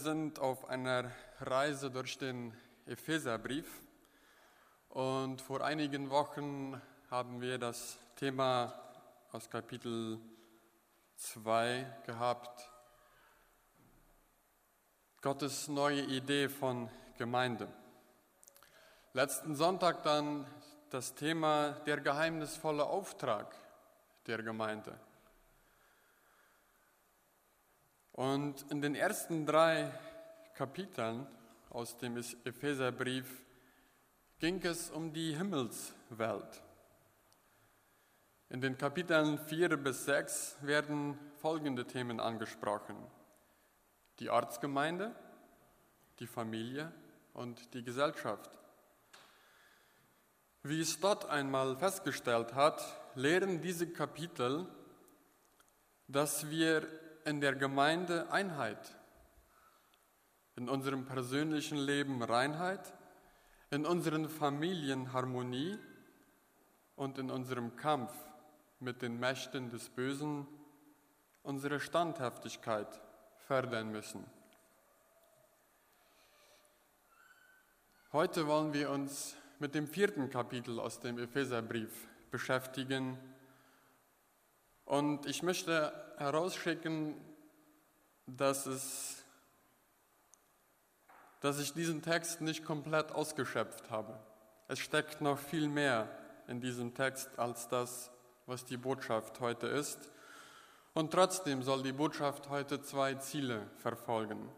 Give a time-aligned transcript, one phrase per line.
[0.00, 1.10] sind auf einer
[1.40, 2.56] Reise durch den
[2.86, 3.82] Epheserbrief
[4.88, 6.80] und vor einigen Wochen
[7.10, 8.72] haben wir das Thema
[9.30, 10.18] aus Kapitel
[11.16, 12.66] 2 gehabt,
[15.20, 17.68] Gottes neue Idee von Gemeinde.
[19.12, 20.46] Letzten Sonntag dann
[20.88, 23.54] das Thema der geheimnisvolle Auftrag
[24.26, 24.98] der Gemeinde.
[28.20, 29.90] Und in den ersten drei
[30.52, 31.26] Kapiteln
[31.70, 33.46] aus dem Epheserbrief
[34.38, 36.62] ging es um die Himmelswelt.
[38.50, 42.94] In den Kapiteln 4 bis 6 werden folgende Themen angesprochen.
[44.18, 45.14] Die Ortsgemeinde,
[46.18, 46.92] die Familie
[47.32, 48.50] und die Gesellschaft.
[50.62, 52.82] Wie Stott einmal festgestellt hat,
[53.14, 54.66] lehren diese Kapitel,
[56.06, 56.86] dass wir
[57.30, 58.96] in der Gemeinde Einheit,
[60.56, 62.92] in unserem persönlichen Leben Reinheit,
[63.70, 65.78] in unseren Familien Harmonie
[66.96, 68.12] und in unserem Kampf
[68.80, 70.44] mit den Mächten des Bösen
[71.44, 73.00] unsere Standhaftigkeit
[73.46, 74.26] fördern müssen.
[78.12, 83.16] Heute wollen wir uns mit dem vierten Kapitel aus dem Epheserbrief beschäftigen.
[84.84, 87.14] Und ich möchte herausschicken,
[88.26, 89.24] dass, es,
[91.40, 94.20] dass ich diesen Text nicht komplett ausgeschöpft habe.
[94.68, 96.08] Es steckt noch viel mehr
[96.46, 98.10] in diesem Text als das,
[98.46, 100.12] was die Botschaft heute ist.
[100.92, 104.50] Und trotzdem soll die Botschaft heute zwei Ziele verfolgen.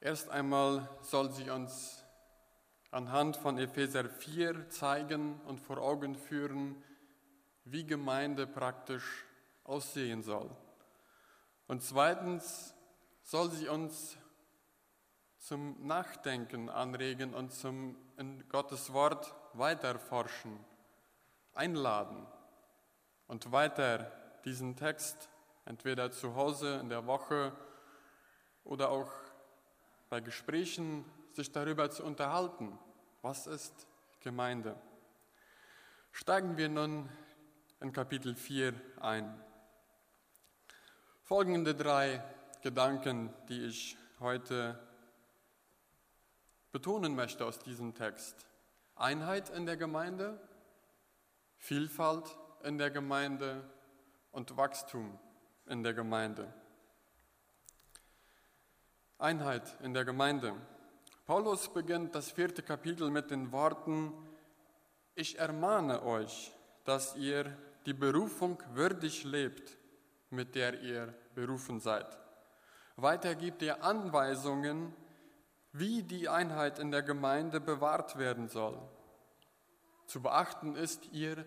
[0.00, 2.04] Erst einmal soll sie uns
[2.90, 6.82] anhand von Epheser 4 zeigen und vor Augen führen,
[7.64, 9.24] wie Gemeinde praktisch
[9.64, 10.50] aussehen soll.
[11.66, 12.74] Und zweitens
[13.22, 14.16] soll sie uns
[15.38, 20.58] zum Nachdenken anregen und zum in Gottes Wort weiterforschen,
[21.54, 22.26] einladen
[23.26, 24.12] und weiter
[24.44, 25.28] diesen Text
[25.64, 27.52] entweder zu Hause in der Woche
[28.64, 29.10] oder auch
[30.08, 32.78] bei Gesprächen sich darüber zu unterhalten,
[33.22, 33.86] was ist
[34.20, 34.76] Gemeinde.
[36.12, 37.08] Steigen wir nun
[37.80, 39.42] in Kapitel 4 ein.
[41.32, 42.22] Folgende drei
[42.60, 44.78] Gedanken, die ich heute
[46.72, 48.46] betonen möchte aus diesem Text.
[48.96, 50.38] Einheit in der Gemeinde,
[51.56, 53.64] Vielfalt in der Gemeinde
[54.30, 55.18] und Wachstum
[55.64, 56.52] in der Gemeinde.
[59.16, 60.52] Einheit in der Gemeinde.
[61.24, 64.12] Paulus beginnt das vierte Kapitel mit den Worten,
[65.14, 66.52] ich ermahne euch,
[66.84, 67.56] dass ihr
[67.86, 69.78] die Berufung würdig lebt,
[70.28, 72.18] mit der ihr berufen seid.
[72.96, 74.94] Weiter gibt er Anweisungen,
[75.72, 78.78] wie die Einheit in der Gemeinde bewahrt werden soll.
[80.06, 81.46] Zu beachten ist ihr,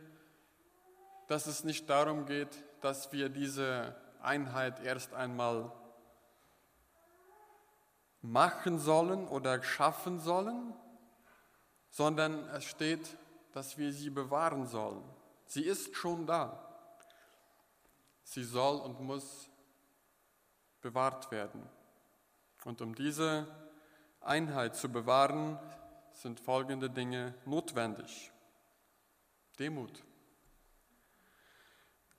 [1.27, 5.71] dass es nicht darum geht, dass wir diese Einheit erst einmal
[8.21, 10.73] machen sollen oder schaffen sollen,
[11.89, 13.17] sondern es steht,
[13.53, 15.03] dass wir sie bewahren sollen.
[15.45, 16.61] Sie ist schon da.
[18.23, 19.49] Sie soll und muss
[20.85, 21.67] bewahrt werden.
[22.63, 23.47] Und um diese
[24.21, 25.57] Einheit zu bewahren,
[26.11, 28.31] sind folgende Dinge notwendig.
[29.57, 30.03] Demut.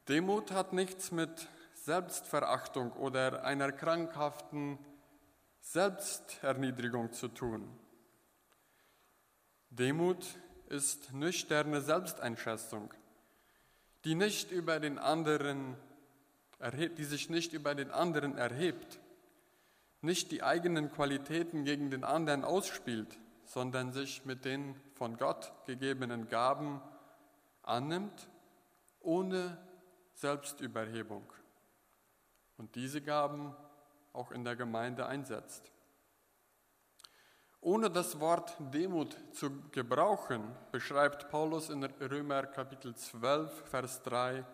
[0.08, 4.80] Demut hat nichts mit Selbstverachtung oder einer krankhaften
[5.60, 7.78] Selbsterniedrigung zu tun.
[9.70, 10.26] Demut
[10.68, 12.92] ist nüchterne Selbsteinschätzung,
[14.04, 15.76] die, nicht über den anderen
[16.58, 19.00] erhebt, die sich nicht über den anderen erhebt,
[20.00, 26.28] nicht die eigenen Qualitäten gegen den anderen ausspielt, sondern sich mit den von Gott gegebenen
[26.28, 26.80] Gaben
[27.62, 28.28] annimmt,
[29.00, 29.58] ohne
[30.14, 31.32] Selbstüberhebung.
[32.56, 33.54] Und diese Gaben
[34.12, 35.70] auch in der Gemeinde einsetzt.
[37.60, 44.44] Ohne das Wort Demut zu gebrauchen, beschreibt Paulus in Römer Kapitel 12, Vers 3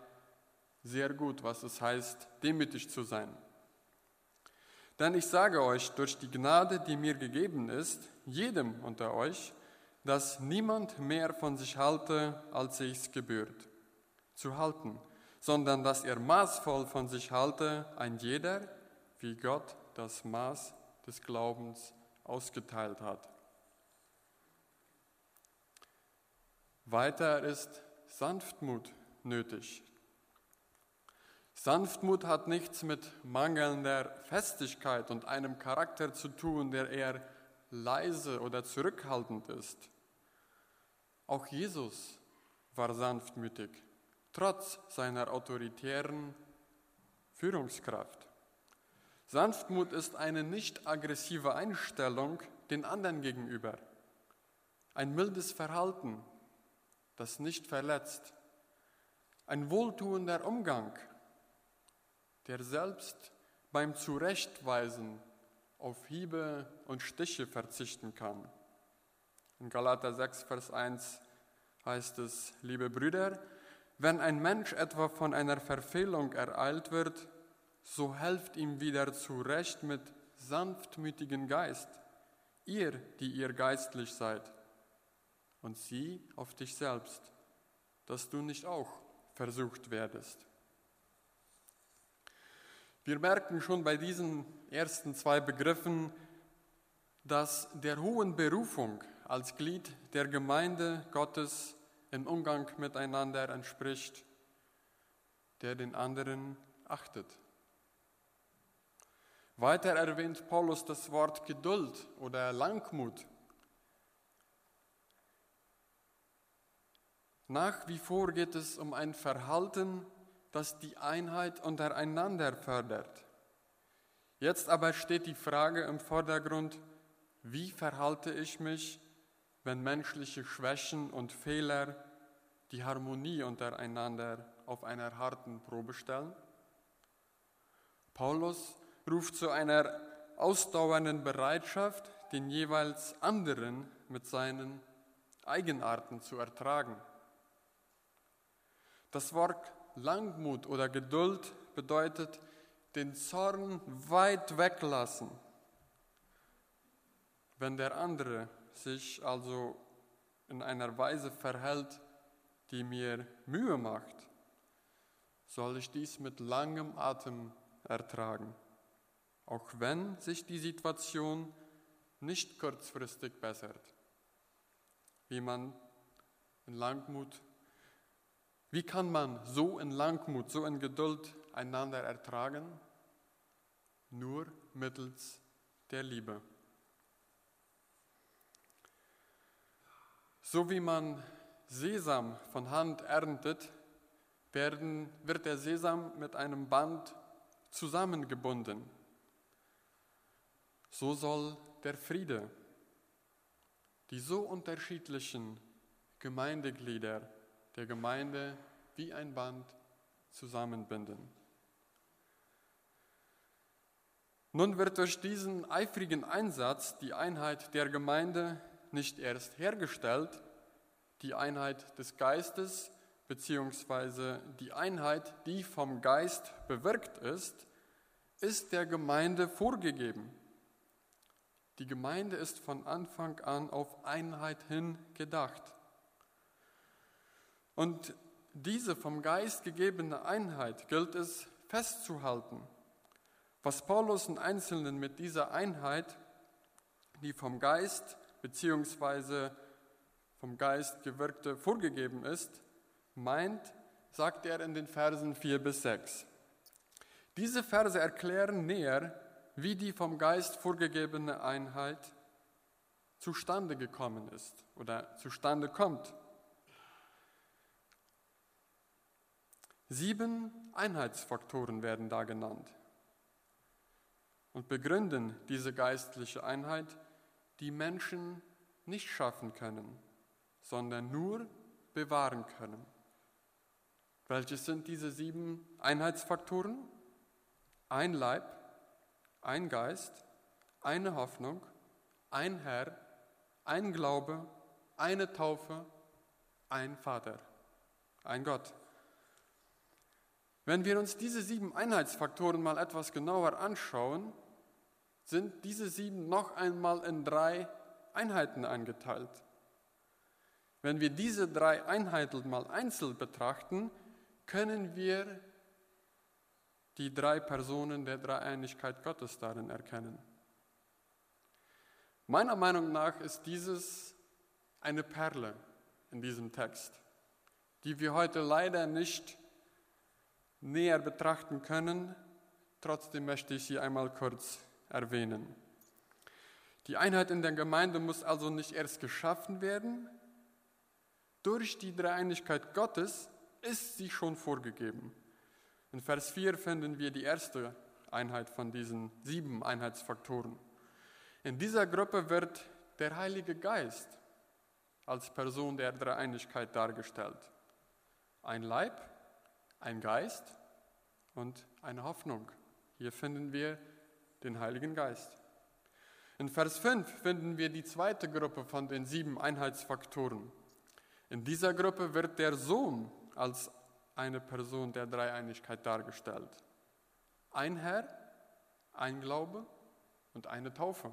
[0.82, 3.34] sehr gut, was es heißt, demütig zu sein.
[4.98, 9.52] Denn ich sage euch durch die Gnade, die mir gegeben ist, jedem unter euch,
[10.04, 13.68] dass niemand mehr von sich halte, als sich's gebührt,
[14.34, 15.00] zu halten,
[15.40, 18.68] sondern dass er maßvoll von sich halte, ein jeder,
[19.20, 20.74] wie Gott das Maß
[21.06, 21.94] des Glaubens
[22.24, 23.28] ausgeteilt hat.
[26.84, 28.92] Weiter ist Sanftmut
[29.22, 29.82] nötig.
[31.54, 37.22] Sanftmut hat nichts mit mangelnder Festigkeit und einem Charakter zu tun, der eher
[37.70, 39.88] leise oder zurückhaltend ist.
[41.26, 42.18] Auch Jesus
[42.74, 43.70] war sanftmütig,
[44.32, 46.34] trotz seiner autoritären
[47.34, 48.26] Führungskraft.
[49.26, 53.78] Sanftmut ist eine nicht aggressive Einstellung den anderen gegenüber,
[54.94, 56.22] ein mildes Verhalten,
[57.16, 58.34] das nicht verletzt,
[59.46, 60.92] ein wohltuender Umgang,
[62.46, 63.32] der selbst
[63.70, 65.20] beim Zurechtweisen
[65.78, 68.48] auf Hiebe und Stiche verzichten kann.
[69.58, 71.20] In Galater 6, Vers 1
[71.84, 73.40] heißt es, liebe Brüder,
[73.98, 77.28] wenn ein Mensch etwa von einer Verfehlung ereilt wird,
[77.82, 80.00] so helft ihm wieder zurecht mit
[80.36, 81.88] sanftmütigem Geist,
[82.64, 84.52] ihr, die ihr geistlich seid,
[85.60, 87.32] und sieh auf dich selbst,
[88.06, 88.90] dass du nicht auch
[89.34, 90.38] versucht werdest.
[93.04, 96.12] Wir merken schon bei diesen ersten zwei Begriffen,
[97.24, 101.74] dass der hohen Berufung als Glied der Gemeinde Gottes
[102.12, 104.24] im Umgang miteinander entspricht,
[105.62, 107.26] der den anderen achtet.
[109.56, 113.26] Weiter erwähnt Paulus das Wort Geduld oder Langmut.
[117.48, 120.06] Nach wie vor geht es um ein Verhalten,
[120.52, 123.24] das die Einheit untereinander fördert.
[124.38, 126.78] Jetzt aber steht die Frage im Vordergrund,
[127.42, 129.00] wie verhalte ich mich,
[129.64, 131.96] wenn menschliche Schwächen und Fehler
[132.70, 136.34] die Harmonie untereinander auf einer harten Probe stellen?
[138.14, 138.76] Paulus
[139.10, 140.00] ruft zu einer
[140.36, 144.80] ausdauernden Bereitschaft, den jeweils anderen mit seinen
[145.46, 146.96] Eigenarten zu ertragen.
[149.10, 152.40] Das Wort Langmut oder Geduld bedeutet
[152.94, 155.30] den Zorn weit weglassen.
[157.58, 159.76] Wenn der andere sich also
[160.48, 162.00] in einer Weise verhält,
[162.70, 164.16] die mir Mühe macht,
[165.46, 167.52] soll ich dies mit langem Atem
[167.84, 168.54] ertragen
[169.52, 171.52] auch wenn sich die Situation
[172.20, 173.94] nicht kurzfristig bessert.
[175.28, 175.74] Wie man
[176.66, 177.42] in Langmut,
[178.72, 182.66] wie kann man so in Langmut, so in Geduld einander ertragen?
[184.10, 185.40] Nur mittels
[185.92, 186.42] der Liebe.
[190.42, 191.22] So wie man
[191.66, 193.70] Sesam von Hand erntet,
[194.52, 197.14] werden, wird der Sesam mit einem Band
[197.70, 198.84] zusammengebunden
[200.92, 202.50] so soll der Friede
[204.10, 205.58] die so unterschiedlichen
[206.18, 207.32] Gemeindeglieder
[207.76, 208.56] der Gemeinde
[208.96, 209.66] wie ein Band
[210.30, 211.18] zusammenbinden.
[214.52, 218.60] Nun wird durch diesen eifrigen Einsatz die Einheit der Gemeinde
[218.90, 220.42] nicht erst hergestellt,
[221.22, 222.90] die Einheit des Geistes
[223.28, 227.66] beziehungsweise die Einheit, die vom Geist bewirkt ist,
[228.42, 230.30] ist der Gemeinde vorgegeben.
[231.78, 235.62] Die Gemeinde ist von Anfang an auf Einheit hin gedacht.
[237.82, 238.14] Und
[238.52, 242.62] diese vom Geist gegebene Einheit gilt es festzuhalten.
[243.64, 246.16] Was Paulus in Einzelnen mit dieser Einheit,
[247.22, 249.50] die vom Geist bzw.
[250.38, 252.52] vom Geist gewirkte, vorgegeben ist,
[253.16, 253.60] meint,
[254.12, 256.24] sagt er in den Versen 4 bis 6.
[257.36, 259.20] Diese Verse erklären näher,
[259.56, 262.12] wie die vom Geist vorgegebene Einheit
[263.18, 266.14] zustande gekommen ist oder zustande kommt.
[269.92, 272.66] Sieben Einheitsfaktoren werden da genannt
[274.54, 276.86] und begründen diese geistliche Einheit,
[277.60, 278.40] die Menschen
[278.86, 279.98] nicht schaffen können,
[280.62, 281.46] sondern nur
[281.92, 282.86] bewahren können.
[284.28, 286.88] Welche sind diese sieben Einheitsfaktoren?
[287.90, 288.50] Ein Leib,
[289.42, 290.24] ein Geist,
[290.80, 291.60] eine Hoffnung,
[292.30, 292.96] ein Herr,
[293.64, 294.46] ein Glaube,
[294.96, 295.84] eine Taufe,
[296.70, 297.38] ein Vater,
[298.24, 298.72] ein Gott.
[300.64, 304.32] Wenn wir uns diese sieben Einheitsfaktoren mal etwas genauer anschauen,
[305.24, 307.68] sind diese sieben noch einmal in drei
[308.12, 309.30] Einheiten eingeteilt.
[310.82, 313.90] Wenn wir diese drei Einheiten mal einzeln betrachten,
[314.46, 315.40] können wir
[316.98, 320.18] die drei Personen der Dreieinigkeit Gottes darin erkennen.
[322.26, 324.14] Meiner Meinung nach ist dieses
[324.80, 325.54] eine Perle
[326.10, 327.00] in diesem Text,
[327.84, 329.38] die wir heute leider nicht
[330.62, 332.14] näher betrachten können.
[332.80, 335.54] Trotzdem möchte ich sie einmal kurz erwähnen.
[336.86, 340.08] Die Einheit in der Gemeinde muss also nicht erst geschaffen werden.
[341.42, 343.28] Durch die Dreieinigkeit Gottes
[343.60, 345.14] ist sie schon vorgegeben.
[345.92, 347.74] In Vers 4 finden wir die erste
[348.10, 350.58] Einheit von diesen sieben Einheitsfaktoren.
[351.44, 352.64] In dieser Gruppe wird
[352.98, 354.08] der Heilige Geist
[355.06, 357.38] als Person der Dreieinigkeit dargestellt.
[358.42, 359.00] Ein Leib,
[359.82, 360.44] ein Geist
[361.34, 362.50] und eine Hoffnung.
[362.98, 363.78] Hier finden wir
[364.42, 365.42] den Heiligen Geist.
[366.38, 370.50] In Vers 5 finden wir die zweite Gruppe von den sieben Einheitsfaktoren.
[371.28, 373.70] In dieser Gruppe wird der Sohn als
[374.14, 376.50] eine Person der Dreieinigkeit dargestellt.
[377.50, 378.08] Ein Herr,
[378.92, 379.66] ein Glaube
[380.34, 381.10] und eine Taufe.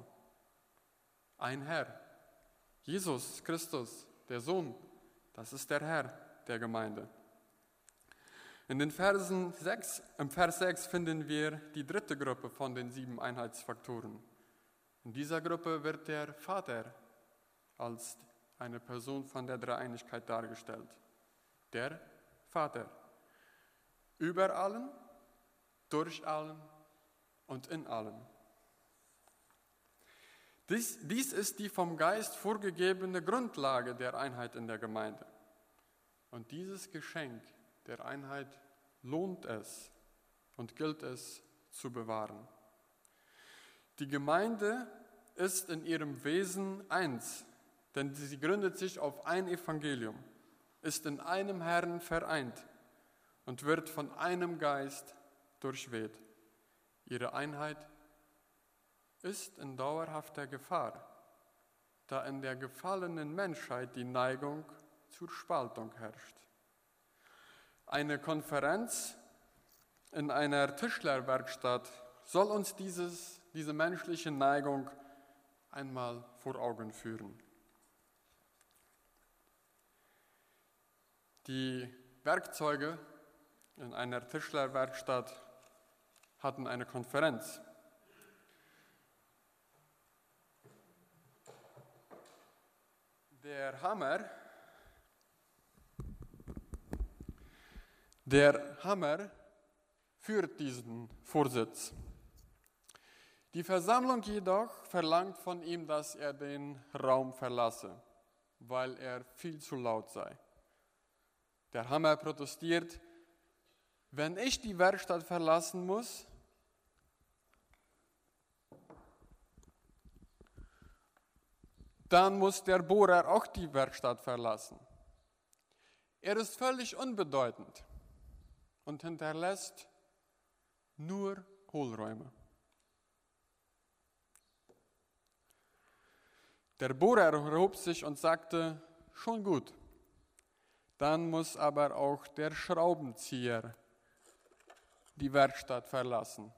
[1.38, 2.00] Ein Herr.
[2.82, 4.74] Jesus Christus, der Sohn,
[5.34, 6.12] das ist der Herr
[6.46, 7.08] der Gemeinde.
[8.70, 13.18] In den Versen 6, Im Vers 6 finden wir die dritte Gruppe von den sieben
[13.18, 14.22] Einheitsfaktoren.
[15.02, 16.94] In dieser Gruppe wird der Vater
[17.78, 18.16] als
[18.60, 20.88] eine Person von der Dreieinigkeit dargestellt.
[21.72, 22.00] Der
[22.46, 22.88] Vater.
[24.18, 24.88] Über allen,
[25.88, 26.56] durch allen
[27.48, 28.24] und in allen.
[30.68, 35.26] Dies, dies ist die vom Geist vorgegebene Grundlage der Einheit in der Gemeinde.
[36.30, 37.42] Und dieses Geschenk
[37.86, 38.58] der Einheit
[39.02, 39.90] lohnt es
[40.56, 42.46] und gilt es zu bewahren.
[43.98, 44.86] Die Gemeinde
[45.34, 47.44] ist in ihrem Wesen eins,
[47.94, 50.16] denn sie gründet sich auf ein Evangelium,
[50.82, 52.64] ist in einem Herrn vereint
[53.46, 55.14] und wird von einem Geist
[55.60, 56.16] durchweht.
[57.06, 57.88] Ihre Einheit
[59.22, 61.06] ist in dauerhafter Gefahr,
[62.06, 64.64] da in der gefallenen Menschheit die Neigung
[65.08, 66.36] zur Spaltung herrscht.
[67.92, 69.16] Eine Konferenz
[70.12, 71.90] in einer Tischlerwerkstatt
[72.22, 74.88] soll uns dieses, diese menschliche Neigung
[75.72, 77.36] einmal vor Augen führen.
[81.48, 81.92] Die
[82.22, 82.96] Werkzeuge
[83.76, 85.34] in einer Tischlerwerkstatt
[86.38, 87.60] hatten eine Konferenz.
[93.42, 94.30] Der Hammer,
[98.30, 99.28] der Hammer
[100.18, 101.92] führt diesen Vorsitz.
[103.54, 108.00] Die Versammlung jedoch verlangt von ihm, dass er den Raum verlasse,
[108.60, 110.38] weil er viel zu laut sei.
[111.72, 113.00] Der Hammer protestiert,
[114.12, 116.24] wenn ich die Werkstatt verlassen muss,
[122.08, 124.78] dann muss der Bohrer auch die Werkstatt verlassen.
[126.20, 127.84] Er ist völlig unbedeutend
[128.84, 129.88] und hinterlässt
[130.96, 132.32] nur Hohlräume.
[136.80, 138.80] Der Bohrer erhob sich und sagte,
[139.12, 139.74] schon gut,
[140.96, 143.74] dann muss aber auch der Schraubenzieher
[145.16, 146.50] die Werkstatt verlassen.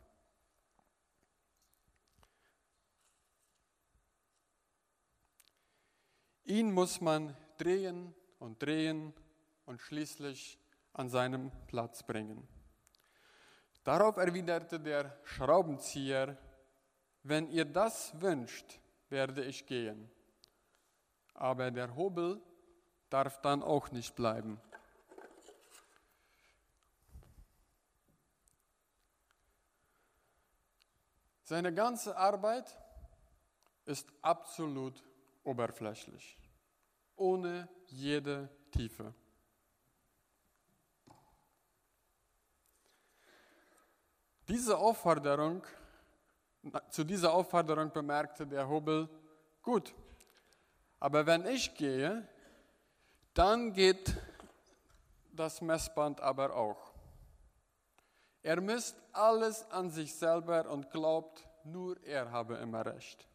[6.45, 9.13] Ihn muss man drehen und drehen
[9.65, 10.62] und schließlich
[10.93, 12.47] an seinem Platz bringen.
[13.85, 16.37] Darauf erwiderte der Schraubenzieher,
[17.23, 20.11] wenn ihr das wünscht, werde ich gehen.
[21.35, 22.41] Aber der Hobel
[23.11, 24.61] darf dann auch nicht bleiben.
[31.45, 32.79] Seine ganze Arbeit
[33.85, 35.03] ist absolut
[35.45, 36.39] oberflächlich,
[37.17, 39.13] ohne jede Tiefe.
[44.53, 45.63] Diese Aufforderung,
[46.91, 49.09] zu dieser Aufforderung bemerkte der Hobel,
[49.63, 49.95] gut,
[51.01, 52.29] aber wenn ich gehe,
[53.33, 54.15] dann geht
[55.33, 56.93] das Messband aber auch.
[58.43, 63.27] Er misst alles an sich selber und glaubt, nur er habe immer recht.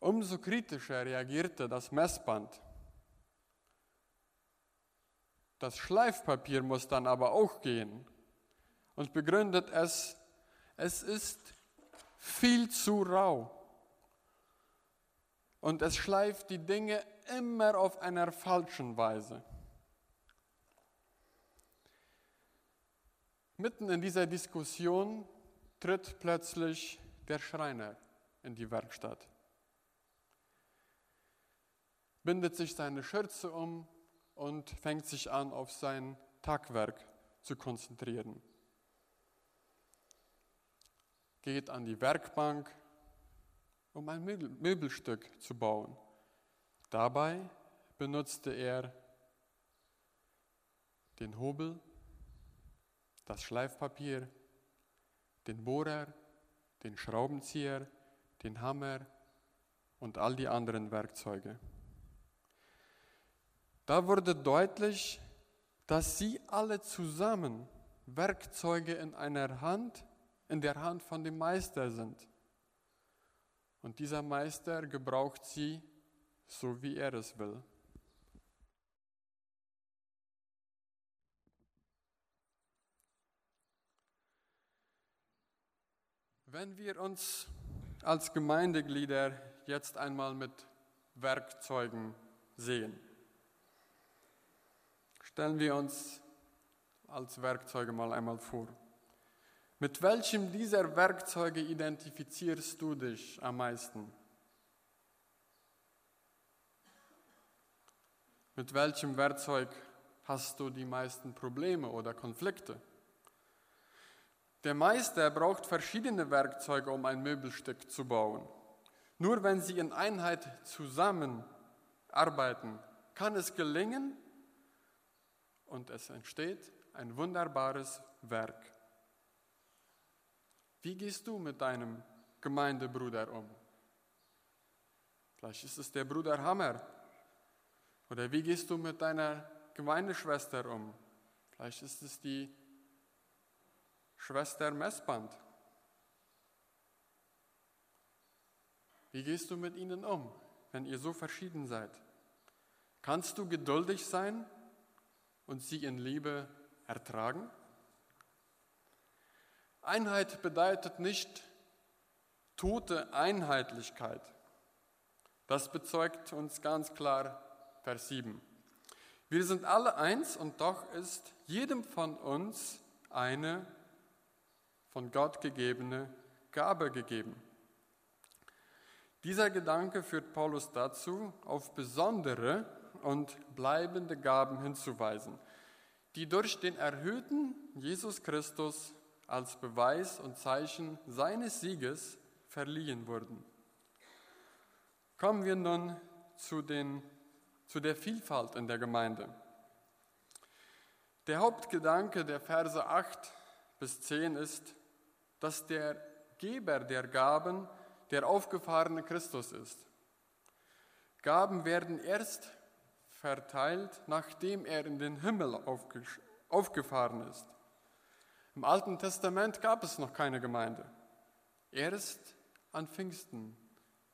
[0.00, 2.65] Umso kritischer reagierte das Messband.
[5.58, 8.06] Das Schleifpapier muss dann aber auch gehen
[8.94, 10.16] und begründet es,
[10.76, 11.54] es ist
[12.18, 13.50] viel zu rau.
[15.60, 17.02] Und es schleift die Dinge
[17.38, 19.42] immer auf einer falschen Weise.
[23.56, 25.26] Mitten in dieser Diskussion
[25.80, 27.96] tritt plötzlich der Schreiner
[28.42, 29.26] in die Werkstatt.
[32.26, 33.86] bindet sich seine Schürze um
[34.36, 37.04] und fängt sich an, auf sein Tagwerk
[37.42, 38.40] zu konzentrieren.
[41.42, 42.72] Geht an die Werkbank,
[43.92, 45.96] um ein Möbelstück zu bauen.
[46.90, 47.40] Dabei
[47.98, 48.92] benutzte er
[51.18, 51.80] den Hobel,
[53.24, 54.28] das Schleifpapier,
[55.46, 56.12] den Bohrer,
[56.82, 57.86] den Schraubenzieher,
[58.42, 59.06] den Hammer
[59.98, 61.58] und all die anderen Werkzeuge.
[63.86, 65.20] Da wurde deutlich,
[65.86, 67.68] dass sie alle zusammen
[68.06, 70.04] Werkzeuge in einer Hand,
[70.48, 72.28] in der Hand von dem Meister sind.
[73.82, 75.80] Und dieser Meister gebraucht sie
[76.48, 77.62] so, wie er es will.
[86.46, 87.46] Wenn wir uns
[88.02, 89.32] als Gemeindeglieder
[89.66, 90.66] jetzt einmal mit
[91.14, 92.14] Werkzeugen
[92.56, 92.98] sehen,
[95.36, 96.22] stellen wir uns
[97.08, 98.66] als Werkzeuge mal einmal vor.
[99.78, 104.10] Mit welchem dieser Werkzeuge identifizierst du dich am meisten?
[108.54, 109.68] Mit welchem Werkzeug
[110.24, 112.80] hast du die meisten Probleme oder Konflikte?
[114.64, 118.48] Der Meister braucht verschiedene Werkzeuge, um ein Möbelstück zu bauen.
[119.18, 122.78] Nur wenn sie in Einheit zusammenarbeiten,
[123.12, 124.16] kann es gelingen
[125.66, 128.72] und es entsteht ein wunderbares Werk.
[130.82, 132.02] Wie gehst du mit deinem
[132.40, 133.50] Gemeindebruder um?
[135.34, 136.80] Vielleicht ist es der Bruder Hammer.
[138.08, 140.94] Oder wie gehst du mit deiner Gemeindeschwester um?
[141.50, 142.54] Vielleicht ist es die
[144.16, 145.36] Schwester Messband.
[149.12, 150.30] Wie gehst du mit ihnen um,
[150.72, 151.90] wenn ihr so verschieden seid?
[153.02, 154.46] Kannst du geduldig sein
[155.46, 156.48] und sie in Liebe
[156.86, 157.50] ertragen?
[159.82, 161.42] Einheit bedeutet nicht
[162.56, 164.22] tote Einheitlichkeit.
[165.46, 167.40] Das bezeugt uns ganz klar
[167.82, 168.40] Vers 7.
[169.28, 172.80] Wir sind alle eins und doch ist jedem von uns
[173.10, 173.64] eine
[174.88, 176.12] von Gott gegebene
[176.52, 177.34] Gabe gegeben.
[179.24, 182.64] Dieser Gedanke führt Paulus dazu, auf besondere
[182.96, 185.38] und bleibende Gaben hinzuweisen,
[186.14, 188.94] die durch den erhöhten Jesus Christus
[189.26, 193.44] als Beweis und Zeichen seines Sieges verliehen wurden.
[195.18, 195.96] Kommen wir nun
[196.36, 197.02] zu, den,
[197.66, 199.28] zu der Vielfalt in der Gemeinde.
[201.26, 203.32] Der Hauptgedanke der Verse 8
[203.80, 204.74] bis 10 ist,
[205.40, 205.96] dass der
[206.38, 207.68] Geber der Gaben
[208.10, 209.86] der aufgefahrene Christus ist.
[211.22, 212.55] Gaben werden erst
[213.20, 215.58] verteilt, nachdem er in den Himmel
[216.48, 217.46] aufgefahren ist.
[218.54, 220.90] Im Alten Testament gab es noch keine Gemeinde.
[221.70, 222.36] Erst
[222.72, 223.56] an Pfingsten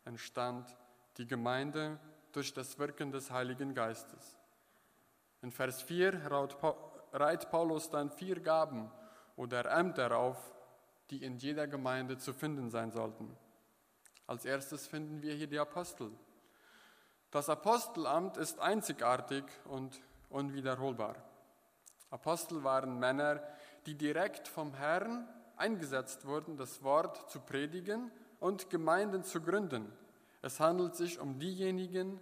[0.04, 0.76] entstand
[1.16, 1.98] die Gemeinde
[2.32, 4.36] durch das Wirken des Heiligen Geistes.
[5.42, 6.30] In Vers 4
[7.12, 8.90] reiht Paulus dann vier Gaben
[9.36, 10.38] oder Ämter auf,
[11.10, 13.36] die in jeder Gemeinde zu finden sein sollten.
[14.26, 16.10] Als erstes finden wir hier die Apostel.
[17.32, 21.16] Das Apostelamt ist einzigartig und unwiederholbar.
[22.10, 23.42] Apostel waren Männer,
[23.86, 29.90] die direkt vom Herrn eingesetzt wurden, das Wort zu predigen und Gemeinden zu gründen.
[30.42, 32.20] Es handelt sich um diejenigen,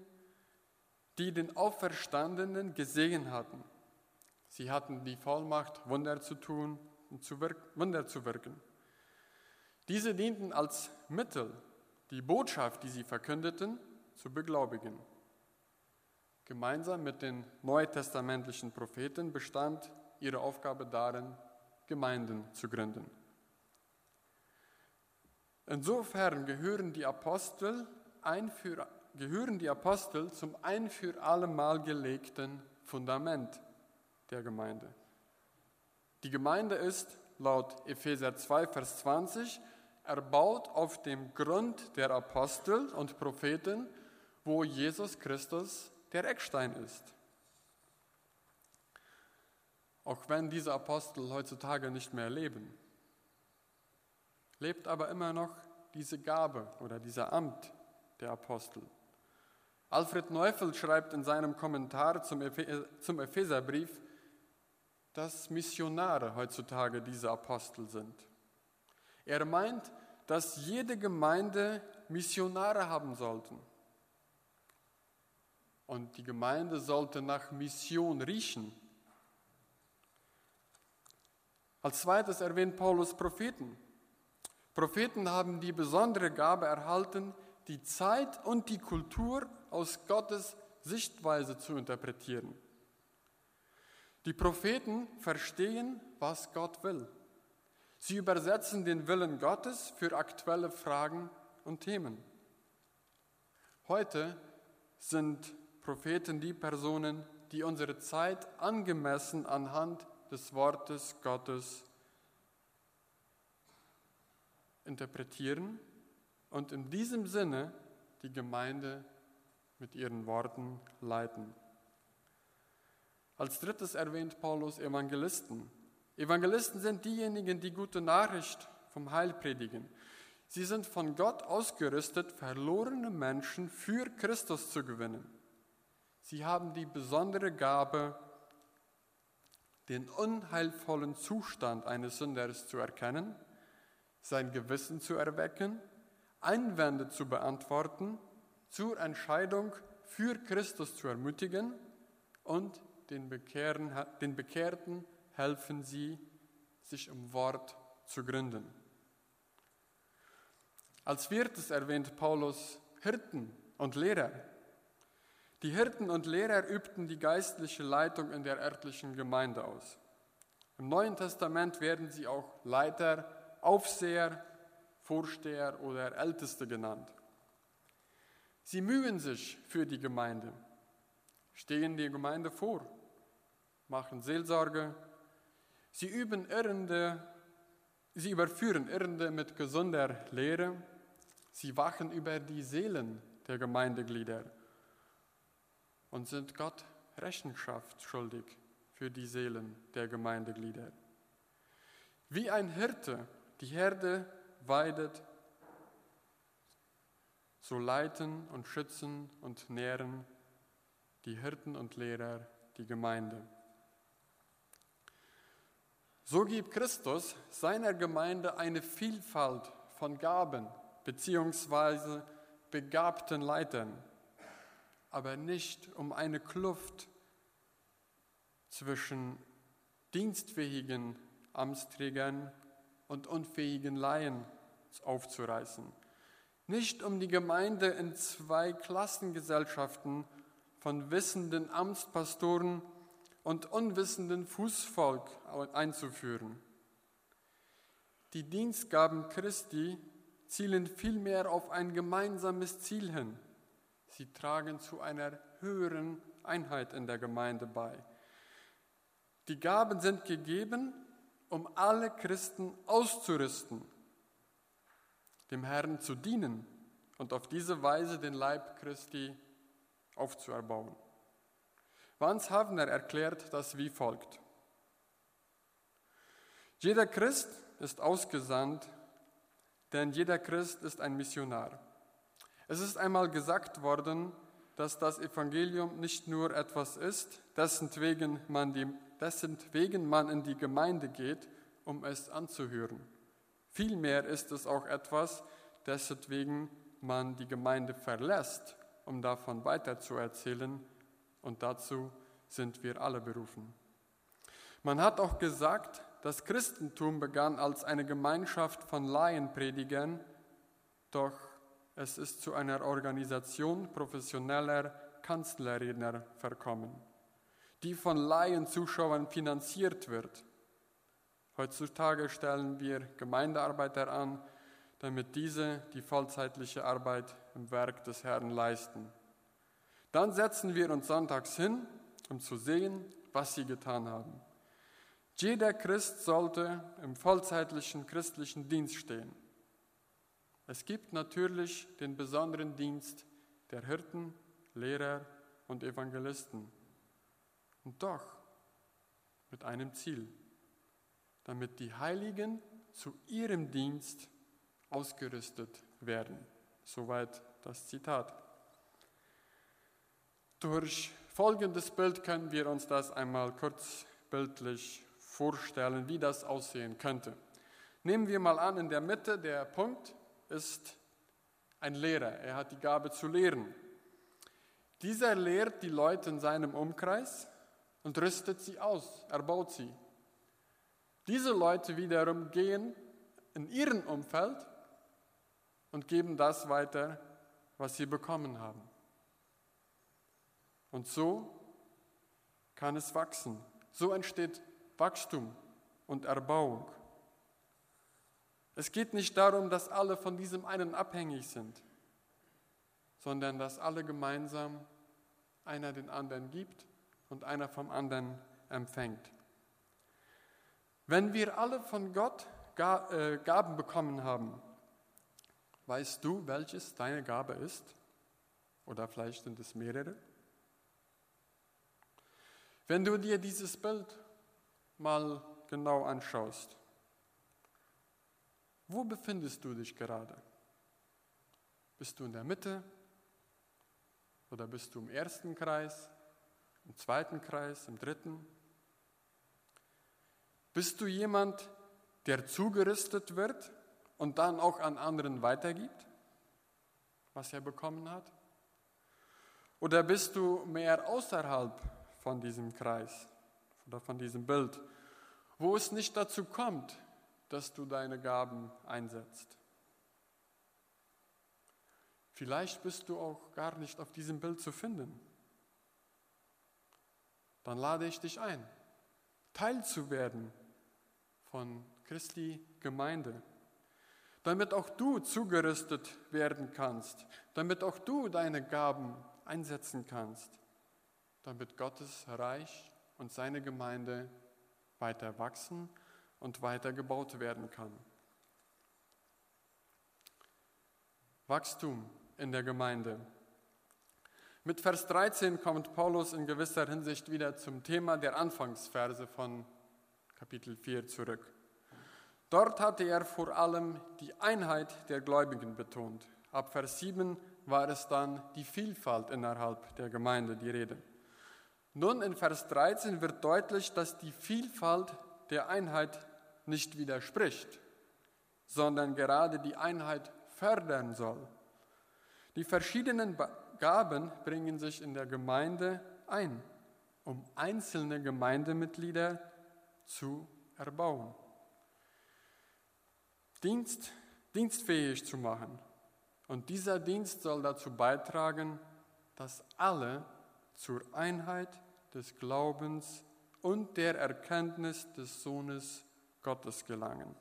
[1.18, 3.64] die den Auferstandenen gesehen hatten.
[4.46, 6.78] Sie hatten die Vollmacht, Wunder zu tun
[7.10, 7.40] und zu
[7.74, 8.60] Wunder zu wirken.
[9.88, 11.52] Diese dienten als Mittel,
[12.12, 13.80] die Botschaft, die sie verkündeten,
[14.20, 14.98] zu beglaubigen.
[16.44, 21.34] Gemeinsam mit den neutestamentlichen Propheten bestand ihre Aufgabe darin,
[21.86, 23.10] Gemeinden zu gründen.
[25.66, 27.86] Insofern gehören die Apostel,
[28.20, 33.60] ein für, gehören die Apostel zum ein für alle Mal gelegten Fundament
[34.30, 34.92] der Gemeinde.
[36.24, 39.60] Die Gemeinde ist laut Epheser 2, Vers 20
[40.04, 43.88] erbaut auf dem Grund der Apostel und Propheten,
[44.44, 47.14] wo Jesus Christus der Eckstein ist.
[50.04, 52.76] Auch wenn diese Apostel heutzutage nicht mehr leben,
[54.58, 55.56] lebt aber immer noch
[55.94, 57.72] diese Gabe oder dieser Amt
[58.20, 58.82] der Apostel.
[59.90, 64.00] Alfred Neufeld schreibt in seinem Kommentar zum, Epheserbrief,
[65.12, 68.14] dass Missionare heutzutage diese Apostel sind.
[69.24, 69.90] Er meint,
[70.26, 73.58] dass jede Gemeinde Missionare haben sollten.
[75.90, 78.72] Und die Gemeinde sollte nach Mission riechen.
[81.82, 83.76] Als zweites erwähnt Paulus Propheten.
[84.72, 87.34] Propheten haben die besondere Gabe erhalten,
[87.66, 92.54] die Zeit und die Kultur aus Gottes Sichtweise zu interpretieren.
[94.26, 97.08] Die Propheten verstehen, was Gott will.
[97.98, 101.30] Sie übersetzen den Willen Gottes für aktuelle Fragen
[101.64, 102.22] und Themen.
[103.88, 104.40] Heute
[105.00, 111.84] sind Propheten die Personen, die unsere Zeit angemessen anhand des Wortes Gottes
[114.84, 115.78] interpretieren
[116.50, 117.72] und in diesem Sinne
[118.22, 119.04] die Gemeinde
[119.78, 121.54] mit ihren Worten leiten.
[123.36, 125.70] Als drittes erwähnt Paulus Evangelisten.
[126.16, 129.88] Evangelisten sind diejenigen, die gute Nachricht vom Heil predigen.
[130.46, 135.24] Sie sind von Gott ausgerüstet, verlorene Menschen für Christus zu gewinnen.
[136.30, 138.16] Sie haben die besondere Gabe,
[139.88, 143.34] den unheilvollen Zustand eines Sünders zu erkennen,
[144.20, 145.80] sein Gewissen zu erwecken,
[146.40, 148.16] Einwände zu beantworten,
[148.68, 151.74] zur Entscheidung für Christus zu ermutigen
[152.44, 153.90] und den, Bekehren,
[154.20, 156.16] den Bekehrten helfen sie,
[156.84, 157.74] sich im Wort
[158.06, 158.72] zu gründen.
[161.04, 164.30] Als viertes erwähnt Paulus Hirten und Lehrer.
[165.62, 169.98] Die Hirten und Lehrer übten die geistliche Leitung in der örtlichen Gemeinde aus.
[170.78, 173.28] Im Neuen Testament werden sie auch Leiter,
[173.60, 174.42] Aufseher,
[175.02, 177.12] Vorsteher oder Älteste genannt.
[178.62, 180.52] Sie mühen sich für die Gemeinde,
[181.52, 182.86] stehen die Gemeinde vor,
[183.88, 184.94] machen Seelsorge,
[185.90, 187.22] sie üben Irrende,
[188.14, 190.74] sie überführen Irrende mit gesunder Lehre,
[191.52, 194.44] sie wachen über die Seelen der Gemeindeglieder
[196.10, 196.84] und sind Gott
[197.18, 198.44] Rechenschaft schuldig
[198.92, 200.92] für die Seelen der Gemeindeglieder.
[202.28, 203.26] Wie ein Hirte
[203.60, 204.24] die Herde
[204.66, 205.22] weidet,
[207.60, 210.24] so leiten und schützen und nähren
[211.24, 212.46] die Hirten und Lehrer
[212.76, 213.46] die Gemeinde.
[216.24, 220.66] So gibt Christus seiner Gemeinde eine Vielfalt von Gaben
[221.04, 222.22] bzw.
[222.70, 223.92] begabten Leitern
[225.10, 227.08] aber nicht um eine Kluft
[228.68, 229.36] zwischen
[230.14, 231.16] dienstfähigen
[231.52, 232.52] Amtsträgern
[233.08, 234.44] und unfähigen Laien
[235.04, 235.84] aufzureißen.
[236.68, 240.24] Nicht um die Gemeinde in zwei Klassengesellschaften
[240.78, 242.80] von wissenden Amtspastoren
[243.42, 245.28] und unwissenden Fußvolk
[245.72, 246.60] einzuführen.
[248.32, 249.98] Die Dienstgaben Christi
[250.46, 253.36] zielen vielmehr auf ein gemeinsames Ziel hin–
[254.10, 258.04] Sie tragen zu einer höheren Einheit in der Gemeinde bei.
[259.48, 260.92] Die Gaben sind gegeben,
[261.48, 263.84] um alle Christen auszurüsten,
[265.50, 266.66] dem Herrn zu dienen
[267.18, 269.36] und auf diese Weise den Leib Christi
[270.14, 270.94] aufzuerbauen.
[272.18, 274.38] Vance Havner erklärt das wie folgt.
[276.78, 278.88] Jeder Christ ist ausgesandt,
[279.92, 281.78] denn jeder Christ ist ein Missionar.
[282.70, 284.30] Es ist einmal gesagt worden,
[284.76, 288.86] dass das Evangelium nicht nur etwas ist, dessen wegen man, die,
[289.18, 291.48] dessen wegen man in die Gemeinde geht,
[291.84, 293.00] um es anzuhören.
[293.70, 295.42] Vielmehr ist es auch etwas,
[295.84, 300.78] dessen wegen man die Gemeinde verlässt, um davon weiterzuerzählen.
[301.42, 302.12] Und dazu
[302.46, 303.74] sind wir alle berufen.
[304.84, 310.20] Man hat auch gesagt, das Christentum begann als eine Gemeinschaft von Laienpredigern,
[311.10, 311.32] doch
[312.00, 314.88] es ist zu einer Organisation professioneller
[315.20, 316.90] Kanzlerredner verkommen,
[317.82, 320.46] die von Laienzuschauern finanziert wird.
[321.58, 324.42] Heutzutage stellen wir Gemeindearbeiter an,
[325.00, 329.12] damit diese die vollzeitliche Arbeit im Werk des Herrn leisten.
[330.10, 331.86] Dann setzen wir uns sonntags hin,
[332.30, 334.40] um zu sehen, was sie getan haben.
[335.36, 339.34] Jeder Christ sollte im vollzeitlichen christlichen Dienst stehen.
[340.70, 343.26] Es gibt natürlich den besonderen Dienst
[343.72, 344.32] der Hirten,
[344.74, 345.26] Lehrer
[345.66, 346.70] und Evangelisten.
[347.82, 348.22] Und doch
[349.50, 350.32] mit einem Ziel,
[351.42, 354.28] damit die Heiligen zu ihrem Dienst
[354.90, 356.38] ausgerüstet werden.
[356.84, 358.32] Soweit das Zitat.
[360.60, 367.36] Durch folgendes Bild können wir uns das einmal kurz bildlich vorstellen, wie das aussehen könnte.
[368.04, 370.14] Nehmen wir mal an, in der Mitte der Punkt
[370.50, 370.96] ist
[371.80, 372.32] ein Lehrer.
[372.40, 373.74] Er hat die Gabe zu lehren.
[375.02, 377.48] Dieser lehrt die Leute in seinem Umkreis
[378.02, 379.90] und rüstet sie aus, erbaut sie.
[381.26, 382.94] Diese Leute wiederum gehen
[383.54, 384.56] in ihren Umfeld
[385.90, 387.20] und geben das weiter,
[387.78, 388.82] was sie bekommen haben.
[390.90, 391.60] Und so
[392.74, 393.62] kann es wachsen.
[393.92, 394.60] So entsteht
[394.98, 395.54] Wachstum
[396.06, 396.90] und Erbauung.
[398.80, 401.82] Es geht nicht darum, dass alle von diesem einen abhängig sind,
[403.18, 404.80] sondern dass alle gemeinsam
[405.66, 406.86] einer den anderen gibt
[407.28, 408.38] und einer vom anderen
[408.70, 409.20] empfängt.
[411.06, 412.46] Wenn wir alle von Gott
[412.78, 414.62] äh, Gaben bekommen haben,
[415.84, 417.84] weißt du, welches deine Gabe ist?
[418.86, 420.16] Oder vielleicht sind es mehrere?
[422.88, 424.18] Wenn du dir dieses Bild
[424.96, 426.79] mal genau anschaust,
[428.90, 430.36] wo befindest du dich gerade?
[431.96, 432.82] Bist du in der Mitte?
[434.50, 436.10] Oder bist du im ersten Kreis,
[436.84, 438.44] im zweiten Kreis, im dritten?
[440.72, 441.68] Bist du jemand,
[442.26, 443.72] der zugerüstet wird
[444.18, 446.06] und dann auch an anderen weitergibt,
[447.32, 448.32] was er bekommen hat?
[449.78, 451.80] Oder bist du mehr außerhalb
[452.18, 453.28] von diesem Kreis
[453.86, 454.80] oder von diesem Bild,
[455.58, 456.98] wo es nicht dazu kommt,
[457.50, 459.56] dass du deine Gaben einsetzt.
[462.32, 465.20] Vielleicht bist du auch gar nicht auf diesem Bild zu finden.
[467.64, 468.66] Dann lade ich dich ein,
[469.52, 470.50] Teil zu werden
[471.50, 473.42] von Christi Gemeinde,
[474.42, 480.50] damit auch du zugerüstet werden kannst, damit auch du deine Gaben einsetzen kannst
[481.42, 484.28] damit Gottes Reich und seine Gemeinde
[484.98, 485.88] weiter wachsen
[486.40, 487.92] und weiter gebaut werden kann.
[491.46, 493.20] Wachstum in der Gemeinde.
[494.64, 499.64] Mit Vers 13 kommt Paulus in gewisser Hinsicht wieder zum Thema der Anfangsverse von
[500.38, 501.46] Kapitel 4 zurück.
[502.50, 506.26] Dort hatte er vor allem die Einheit der Gläubigen betont.
[506.50, 510.96] Ab Vers 7 war es dann die Vielfalt innerhalb der Gemeinde die Rede.
[511.94, 515.16] Nun in Vers 13 wird deutlich, dass die Vielfalt
[515.50, 516.18] der Einheit
[516.70, 517.78] nicht widerspricht,
[518.66, 521.46] sondern gerade die Einheit fördern soll.
[522.56, 523.36] Die verschiedenen
[523.78, 526.62] Gaben bringen sich in der Gemeinde ein,
[527.24, 529.40] um einzelne Gemeindemitglieder
[530.06, 531.34] zu erbauen,
[533.62, 534.10] Dienst,
[534.54, 535.78] dienstfähig zu machen.
[536.48, 538.80] Und dieser Dienst soll dazu beitragen,
[539.36, 540.24] dass alle
[540.74, 541.68] zur Einheit
[542.14, 543.22] des Glaubens
[543.62, 546.04] und der Erkenntnis des Sohnes
[546.42, 547.34] Gottes gelangen.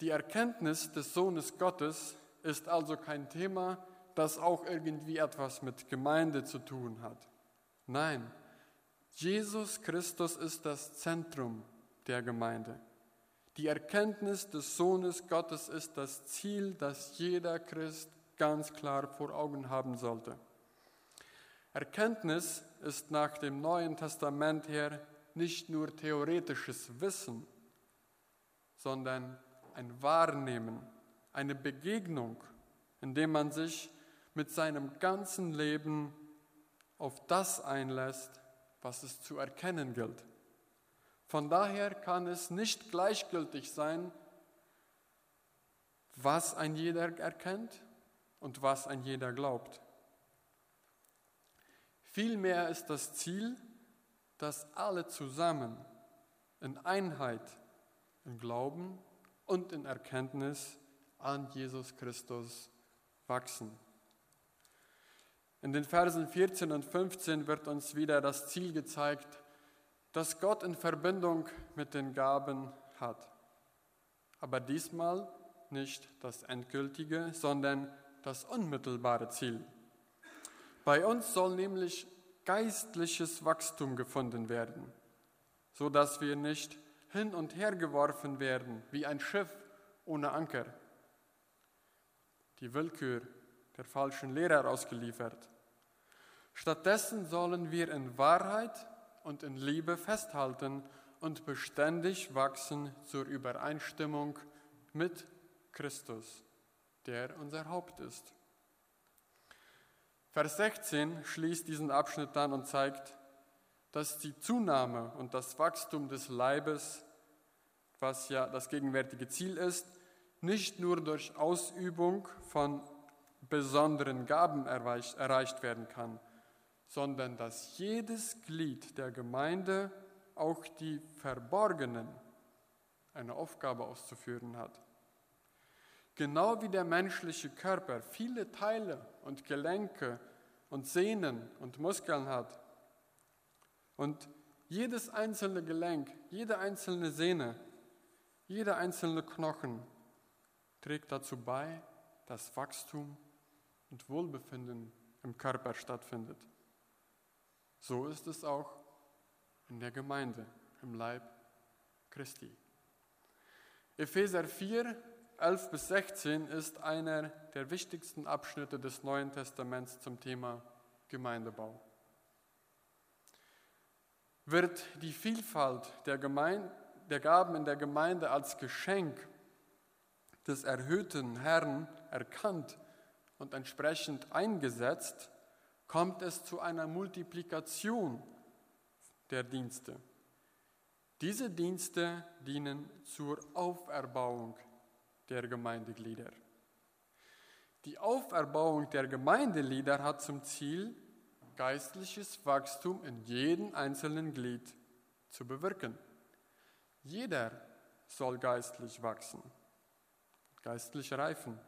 [0.00, 3.78] Die Erkenntnis des Sohnes Gottes ist also kein Thema,
[4.14, 7.28] das auch irgendwie etwas mit Gemeinde zu tun hat.
[7.86, 8.30] Nein,
[9.12, 11.62] Jesus Christus ist das Zentrum
[12.06, 12.78] der Gemeinde.
[13.56, 19.70] Die Erkenntnis des Sohnes Gottes ist das Ziel, das jeder Christ ganz klar vor Augen
[19.70, 20.38] haben sollte.
[21.72, 25.00] Erkenntnis ist nach dem Neuen Testament her
[25.36, 27.46] nicht nur theoretisches Wissen,
[28.76, 29.38] sondern
[29.74, 30.80] ein Wahrnehmen,
[31.32, 32.42] eine Begegnung,
[33.00, 33.90] in dem man sich
[34.34, 36.12] mit seinem ganzen Leben
[36.98, 38.40] auf das einlässt,
[38.82, 40.24] was es zu erkennen gilt.
[41.26, 44.12] Von daher kann es nicht gleichgültig sein,
[46.14, 47.82] was ein jeder erkennt
[48.40, 49.80] und was ein jeder glaubt.
[52.00, 53.56] Vielmehr ist das Ziel,
[54.38, 55.76] dass alle zusammen
[56.60, 57.58] in Einheit,
[58.24, 58.98] im Glauben
[59.46, 60.78] und in Erkenntnis
[61.18, 62.70] an Jesus Christus
[63.26, 63.70] wachsen.
[65.62, 69.42] In den Versen 14 und 15 wird uns wieder das Ziel gezeigt,
[70.12, 73.28] das Gott in Verbindung mit den Gaben hat.
[74.40, 75.28] Aber diesmal
[75.70, 79.64] nicht das endgültige, sondern das unmittelbare Ziel.
[80.84, 82.06] Bei uns soll nämlich
[82.46, 84.90] geistliches Wachstum gefunden werden,
[85.72, 86.78] so dass wir nicht
[87.10, 89.50] hin und her geworfen werden wie ein Schiff
[90.06, 90.64] ohne Anker.
[92.60, 93.20] Die Willkür
[93.76, 95.50] der falschen Lehrer ausgeliefert.
[96.54, 98.86] Stattdessen sollen wir in Wahrheit
[99.24, 100.82] und in Liebe festhalten
[101.20, 104.38] und beständig wachsen zur Übereinstimmung
[104.94, 105.26] mit
[105.72, 106.46] Christus
[107.06, 108.34] der unser Haupt ist.
[110.36, 113.16] Vers 16 schließt diesen Abschnitt dann und zeigt,
[113.90, 117.02] dass die Zunahme und das Wachstum des Leibes,
[118.00, 119.86] was ja das gegenwärtige Ziel ist,
[120.42, 122.82] nicht nur durch Ausübung von
[123.48, 126.20] besonderen Gaben erreicht werden kann,
[126.86, 129.90] sondern dass jedes Glied der Gemeinde
[130.34, 132.08] auch die verborgenen
[133.14, 134.85] eine Aufgabe auszuführen hat.
[136.16, 140.18] Genau wie der menschliche Körper viele Teile und Gelenke
[140.70, 142.58] und Sehnen und Muskeln hat
[143.96, 144.28] und
[144.68, 147.54] jedes einzelne Gelenk, jede einzelne Sehne,
[148.46, 149.82] jeder einzelne Knochen
[150.80, 151.82] trägt dazu bei,
[152.24, 153.16] dass Wachstum
[153.90, 156.38] und Wohlbefinden im Körper stattfindet.
[157.78, 158.80] So ist es auch
[159.68, 160.46] in der Gemeinde,
[160.82, 161.22] im Leib
[162.08, 162.50] Christi.
[163.96, 164.96] Epheser 4,
[165.38, 170.62] 11 bis 16 ist einer der wichtigsten Abschnitte des Neuen Testaments zum Thema
[171.08, 171.80] Gemeindebau.
[174.46, 176.70] Wird die Vielfalt der, Gemeinde,
[177.10, 179.18] der Gaben in der Gemeinde als Geschenk
[180.46, 182.78] des erhöhten Herrn erkannt
[183.38, 185.30] und entsprechend eingesetzt,
[185.86, 188.22] kommt es zu einer Multiplikation
[189.30, 189.96] der Dienste.
[191.20, 194.56] Diese Dienste dienen zur Auferbauung
[195.28, 196.30] der Gemeindeglieder.
[197.84, 200.94] Die Auferbauung der Gemeindeglieder hat zum Ziel,
[201.56, 204.74] geistliches Wachstum in jedem einzelnen Glied
[205.30, 205.96] zu bewirken.
[207.02, 207.52] Jeder
[208.08, 209.42] soll geistlich wachsen,
[210.62, 211.58] geistlich reifen.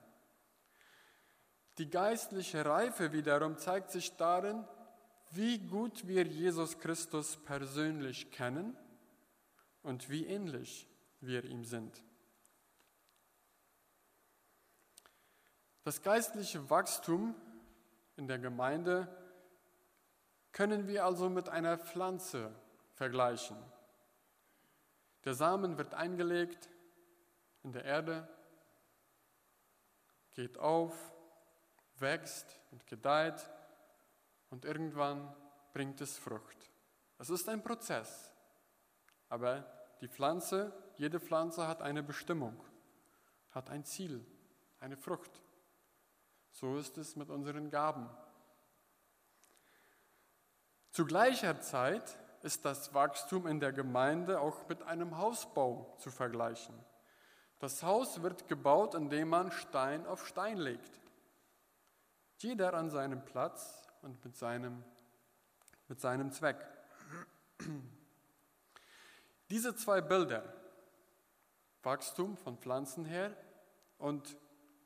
[1.79, 4.65] Die geistliche Reife wiederum zeigt sich darin,
[5.31, 8.77] wie gut wir Jesus Christus persönlich kennen
[9.83, 10.89] und wie ähnlich
[11.21, 12.03] wir ihm sind.
[15.85, 17.35] Das geistliche Wachstum
[18.17, 19.09] in der Gemeinde
[20.53, 22.55] können wir also mit einer Pflanze
[22.95, 23.57] vergleichen.
[25.25, 26.69] Der Samen wird eingelegt
[27.63, 28.29] in der Erde,
[30.33, 30.95] geht auf,
[31.99, 33.51] wächst und gedeiht
[34.51, 35.35] und irgendwann
[35.73, 36.71] bringt es Frucht.
[37.19, 38.33] Es ist ein Prozess,
[39.29, 39.65] aber
[40.01, 42.65] die Pflanze, jede Pflanze hat eine Bestimmung,
[43.51, 44.25] hat ein Ziel,
[44.81, 45.43] eine Frucht.
[46.61, 48.11] So ist es mit unseren Gaben.
[50.91, 56.75] Zu gleicher Zeit ist das Wachstum in der Gemeinde auch mit einem Hausbau zu vergleichen.
[57.61, 61.01] Das Haus wird gebaut, indem man Stein auf Stein legt.
[62.39, 64.83] Jeder an seinem Platz und mit seinem,
[65.87, 66.59] mit seinem Zweck.
[69.49, 70.43] Diese zwei Bilder,
[71.85, 73.31] Wachstum von Pflanzen her
[73.99, 74.37] und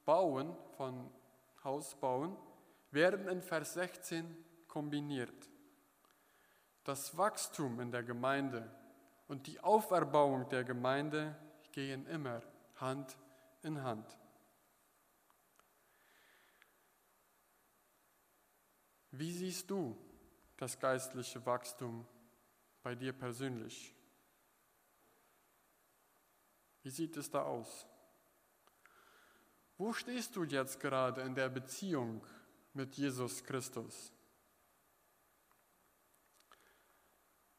[0.04, 1.10] Bauen von
[1.64, 2.36] Hausbauen,
[2.90, 4.36] werden in Vers 16
[4.68, 5.50] kombiniert.
[6.84, 8.70] Das Wachstum in der Gemeinde
[9.28, 11.36] und die Auferbauung der Gemeinde
[11.72, 12.42] gehen immer
[12.76, 13.16] Hand
[13.62, 14.18] in Hand.
[19.12, 19.96] Wie siehst du
[20.56, 22.06] das geistliche Wachstum
[22.82, 23.94] bei dir persönlich?
[26.82, 27.86] Wie sieht es da aus?
[29.78, 32.24] Wo stehst du jetzt gerade in der Beziehung
[32.74, 34.12] mit Jesus Christus?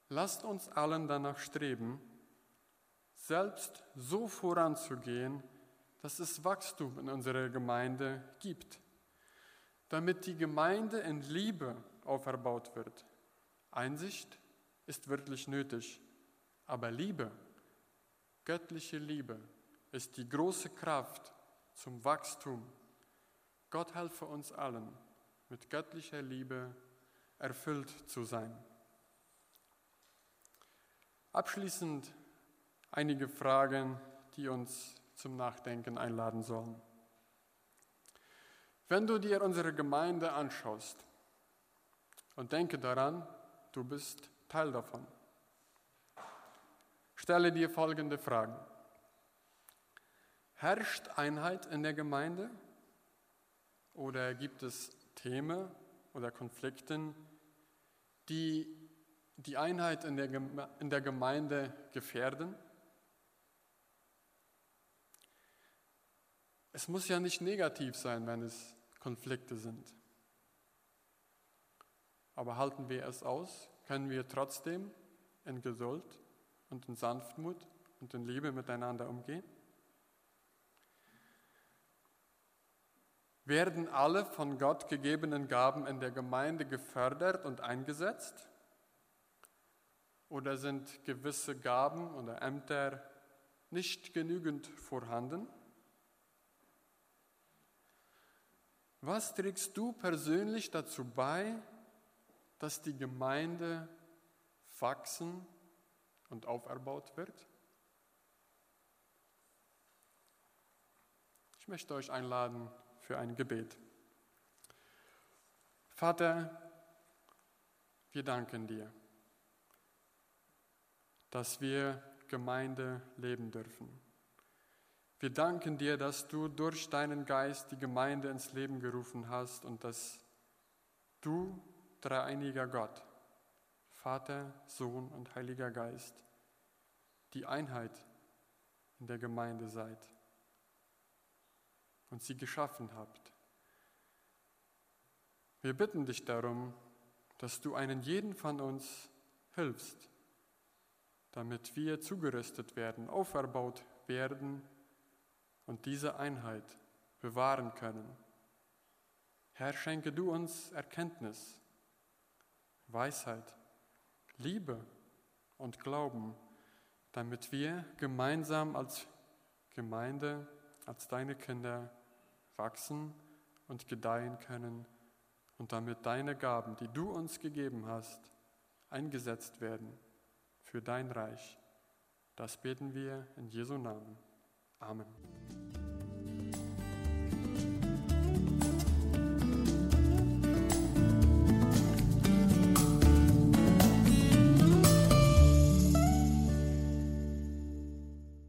[0.09, 1.99] Lasst uns allen danach streben,
[3.15, 5.43] selbst so voranzugehen,
[6.01, 8.79] dass es Wachstum in unserer Gemeinde gibt
[9.93, 13.05] damit die Gemeinde in Liebe auferbaut wird.
[13.69, 14.39] Einsicht
[14.87, 16.01] ist wirklich nötig,
[16.65, 17.29] aber Liebe,
[18.43, 19.39] göttliche Liebe,
[19.91, 21.31] ist die große Kraft
[21.73, 22.63] zum Wachstum.
[23.69, 24.87] Gott helfe uns allen,
[25.49, 26.73] mit göttlicher Liebe
[27.39, 28.55] erfüllt zu sein.
[31.31, 32.13] Abschließend
[32.91, 33.99] einige Fragen,
[34.35, 36.79] die uns zum Nachdenken einladen sollen.
[38.87, 41.03] Wenn du dir unsere Gemeinde anschaust
[42.35, 43.27] und denke daran,
[43.71, 45.07] du bist Teil davon,
[47.15, 48.55] stelle dir folgende Fragen.
[50.55, 52.49] Herrscht Einheit in der Gemeinde
[53.93, 55.69] oder gibt es Themen
[56.13, 57.13] oder Konflikte,
[58.29, 58.67] die
[59.37, 60.29] die Einheit in der,
[60.79, 62.55] in der Gemeinde gefährden?
[66.71, 69.93] Es muss ja nicht negativ sein, wenn es Konflikte sind.
[72.35, 73.69] Aber halten wir es aus?
[73.85, 74.91] Können wir trotzdem
[75.45, 76.19] in Geduld
[76.69, 77.67] und in Sanftmut
[77.99, 79.43] und in Liebe miteinander umgehen?
[83.45, 88.49] Werden alle von Gott gegebenen Gaben in der Gemeinde gefördert und eingesetzt?
[90.29, 93.03] Oder sind gewisse Gaben oder Ämter
[93.69, 95.47] nicht genügend vorhanden?
[99.01, 101.53] Was trägst du persönlich dazu bei,
[102.59, 103.89] dass die Gemeinde
[104.79, 105.45] wachsen
[106.29, 107.45] und auferbaut wird?
[111.59, 112.71] Ich möchte euch einladen
[113.03, 113.77] für ein Gebet.
[115.89, 116.49] Vater,
[118.11, 118.91] wir danken dir,
[121.29, 123.89] dass wir Gemeinde leben dürfen.
[125.19, 129.83] Wir danken dir, dass du durch deinen Geist die Gemeinde ins Leben gerufen hast und
[129.83, 130.19] dass
[131.21, 131.61] du,
[132.01, 133.03] dreieiniger Gott,
[133.91, 136.15] Vater, Sohn und Heiliger Geist,
[137.33, 138.05] die Einheit
[138.99, 140.12] in der Gemeinde seid
[142.13, 143.33] und sie geschaffen habt.
[145.63, 146.71] Wir bitten dich darum,
[147.39, 149.09] dass du einen jeden von uns
[149.55, 149.97] hilfst,
[151.31, 154.61] damit wir zugerüstet werden, auferbaut werden
[155.65, 156.77] und diese Einheit
[157.19, 158.07] bewahren können.
[159.53, 161.59] Herr, schenke du uns Erkenntnis,
[162.89, 163.55] Weisheit,
[164.37, 164.85] Liebe
[165.57, 166.35] und Glauben,
[167.11, 169.07] damit wir gemeinsam als
[169.71, 170.47] Gemeinde,
[170.85, 171.89] als deine Kinder
[172.57, 173.13] wachsen
[173.67, 174.85] und gedeihen können
[175.57, 178.31] und damit deine Gaben, die du uns gegeben hast,
[178.89, 179.97] eingesetzt werden
[180.61, 181.57] für dein Reich.
[182.35, 184.17] Das beten wir in Jesu Namen.
[184.79, 185.62] Amen.